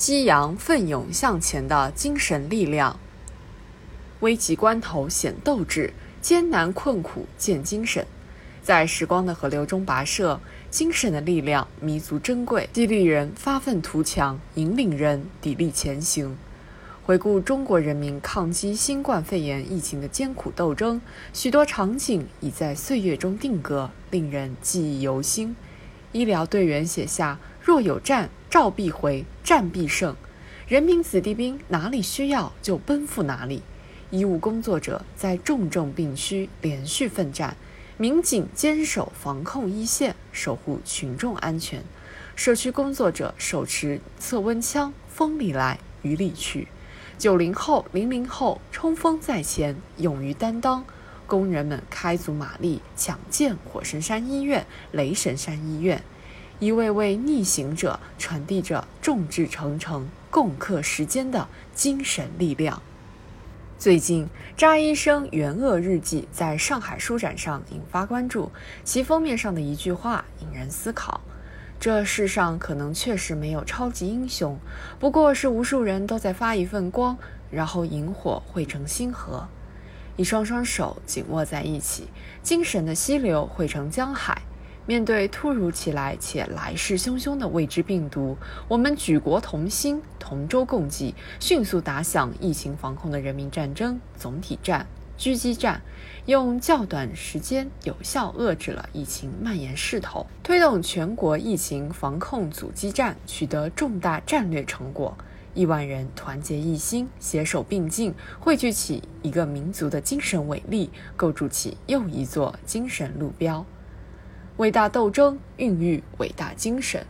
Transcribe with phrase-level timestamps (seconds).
[0.00, 2.98] 激扬奋勇向前的精神力量。
[4.20, 5.92] 危急关头显斗志，
[6.22, 8.06] 艰难困苦见精神。
[8.62, 10.40] 在时光的河流中跋涉，
[10.70, 16.38] 精神的力量弥足珍贵，激励人发愤图强，引领人砥砺前行。
[17.04, 21.02] 回顾中国人民抗击新冠肺炎疫情的艰苦斗争，
[21.34, 25.54] 许多场景已在岁月中定格，令人记忆犹新。
[26.12, 30.16] 医疗队员写下：“若有战，召必回，战必胜。”
[30.66, 33.62] 人民子弟兵哪里需要就奔赴哪里。
[34.10, 37.56] 医务工作者在重症病区连续奋战，
[37.96, 41.80] 民警坚守防控一线，守护群众安全；
[42.34, 46.66] 社区工作者手持测温枪，风里来雨里去；
[47.18, 50.82] 九零后、零零后冲锋在前，勇于担当；
[51.26, 56.02] 工人们开足马力抢建火神山医院、雷神山医院，
[56.60, 62.82] 一位位逆行者传递着众志成城、共克时艰的精神力量。
[63.78, 68.52] 最近，扎医生援鄂日记在上海书展上引发关注。
[68.84, 71.22] 其封面上的一句话引人思考：
[71.80, 74.58] 这世上可能确实没有超级英雄，
[74.98, 77.16] 不过是无数人都在发一份光，
[77.50, 79.48] 然后萤火汇成星河。
[80.16, 82.08] 一双双手紧握在一起，
[82.42, 84.42] 精神的溪流汇成江海。
[84.86, 88.36] 面对突如其来且来势汹汹的未知病毒，
[88.66, 95.80] 我们举国同心，同舟共济，迅速打响疫情防控的人民战争总体战、狙击战，
[96.26, 105.16] 用较短时间有效遏制了疫情蔓延势头，推动全国疫情防控阻击战取得重大战略成果。
[105.52, 113.64] 亿万人团结一心，携手并进，汇聚起一个民族的精神伟力，构筑起又一座精神路标。
[114.60, 117.02] 伟大斗争孕育伟大精神。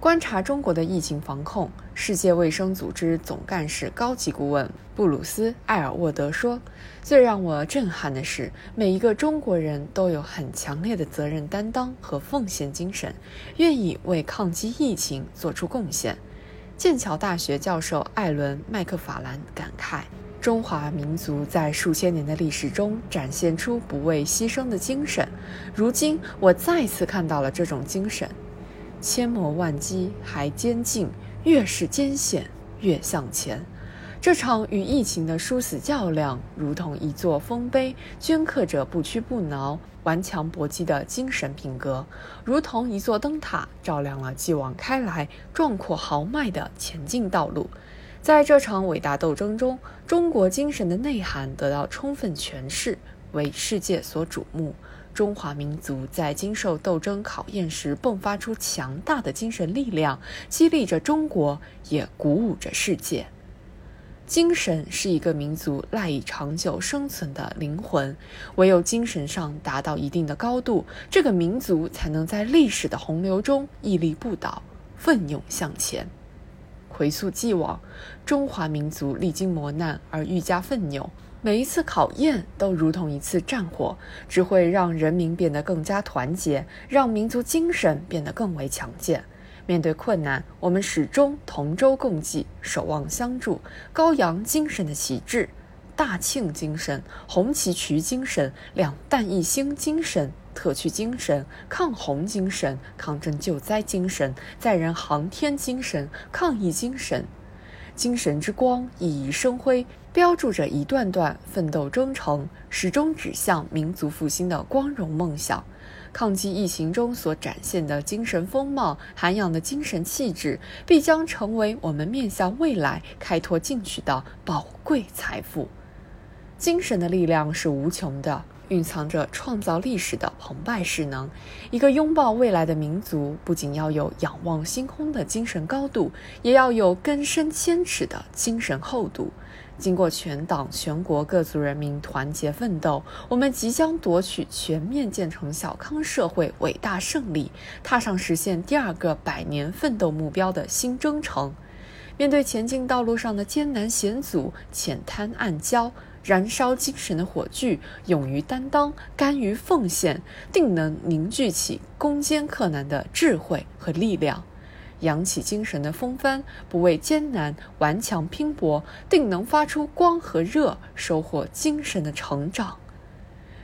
[0.00, 6.58] 观察中国的疫情防控，世界卫生组织总干事高级顾问布鲁斯·艾尔沃德说
[7.04, 13.14] ：“最让我震撼的是，每一个中国人都有很强烈的责任担当和奉献精神，
[13.58, 16.16] 愿意为抗击疫情做出贡献。”
[16.78, 20.04] 剑桥大学教授艾伦·麦克法兰感慨。
[20.48, 25.28] 中华民族在数千年的历史中展现出不畏牺牲的精神，
[25.74, 28.26] 如今我再次看到了这种精神。
[28.98, 31.10] 千磨万击还坚劲，
[31.44, 32.48] 越是艰险
[32.80, 33.62] 越向前。
[34.22, 42.06] 这场与疫情的殊死较量，如同一座丰碑，镌刻着不屈不挠、顽强搏击的精神品格；
[42.42, 47.68] 如同一座灯塔，照亮了继往开来、壮阔豪迈的前进道路。
[48.20, 52.98] 在这场伟大斗争中，中国精神的内涵得到充分诠释，
[53.32, 54.74] 为世界所瞩目。
[55.14, 63.26] 中华民族在经受斗争考验时迸发出强大的精神力量，激励着中国，也鼓舞着世界。
[64.26, 68.14] 精神是一个民族赖以长久生存的灵魂，
[68.56, 74.62] 唯有精神上达到一定的高度，这个民族才能在历史的洪流中屹立不倒，
[74.96, 76.06] 奋勇向前。
[76.98, 77.80] 回溯既往，
[78.26, 81.08] 中华民族历经磨难而愈加奋勇。
[81.40, 83.96] 每一次考验都如同一次战火，
[84.28, 89.22] 只会让人民变得更加团结，让民族精神变得更为强健。
[89.64, 93.60] 面对困难，我们始终同舟共济，守望相助，
[93.92, 95.48] 高扬精神的旗帜。
[95.94, 107.24] 大庆精神、红旗渠精神、两弹一星精神、特区精神、抗洪精神、抗震救灾精神、载人航天精神、抗疫精神，
[107.94, 115.62] 精神之光熠熠生辉，标注着一段段奋斗征程，始终指向民族复兴的光荣梦想。
[116.12, 125.68] 抗击疫情中所展现的精神风貌、涵养的精神气质，必将成为我们面向未来开拓进取的宝贵财富。
[126.56, 131.28] 精神的力量是无穷的，蕴藏着创造历史的澎湃势能。
[131.70, 136.10] 一个拥抱未来的民族，不仅要有仰望星空的精神高度，
[136.42, 139.30] 也要有根深千尺的精神厚度。
[139.78, 147.52] 经过全党全国各族人民团结奋斗，我们即将夺取全面建成小康社会伟大胜利，
[147.84, 151.54] 踏上实现第二个百年奋斗目标的新征程。
[152.16, 155.92] 面对前进道路上的艰难险阻、浅滩暗礁。
[156.28, 160.20] 燃烧精神的火炬，勇于担当，甘于奉献，
[160.52, 164.42] 定能凝聚起攻坚克难的智慧和力量；
[165.00, 172.76] 扬起精神的风帆，不畏艰难，顽强拼搏，定能发出光和热，收获精神的成长。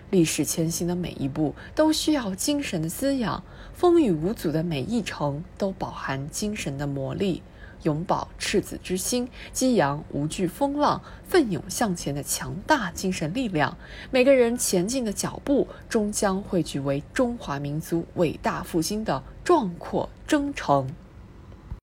[0.08, 3.44] 历史前行的每一步都需要精神的滋养，
[3.74, 7.42] 风雨无阻的每一程都饱含精神的魔力。
[7.82, 13.76] 永葆赤子之心，激扬无惧风浪、奋勇向前的强大精神力量。
[14.10, 20.88] 每个人前进的脚步，终将汇聚为中华民族伟大复兴的壮阔征程。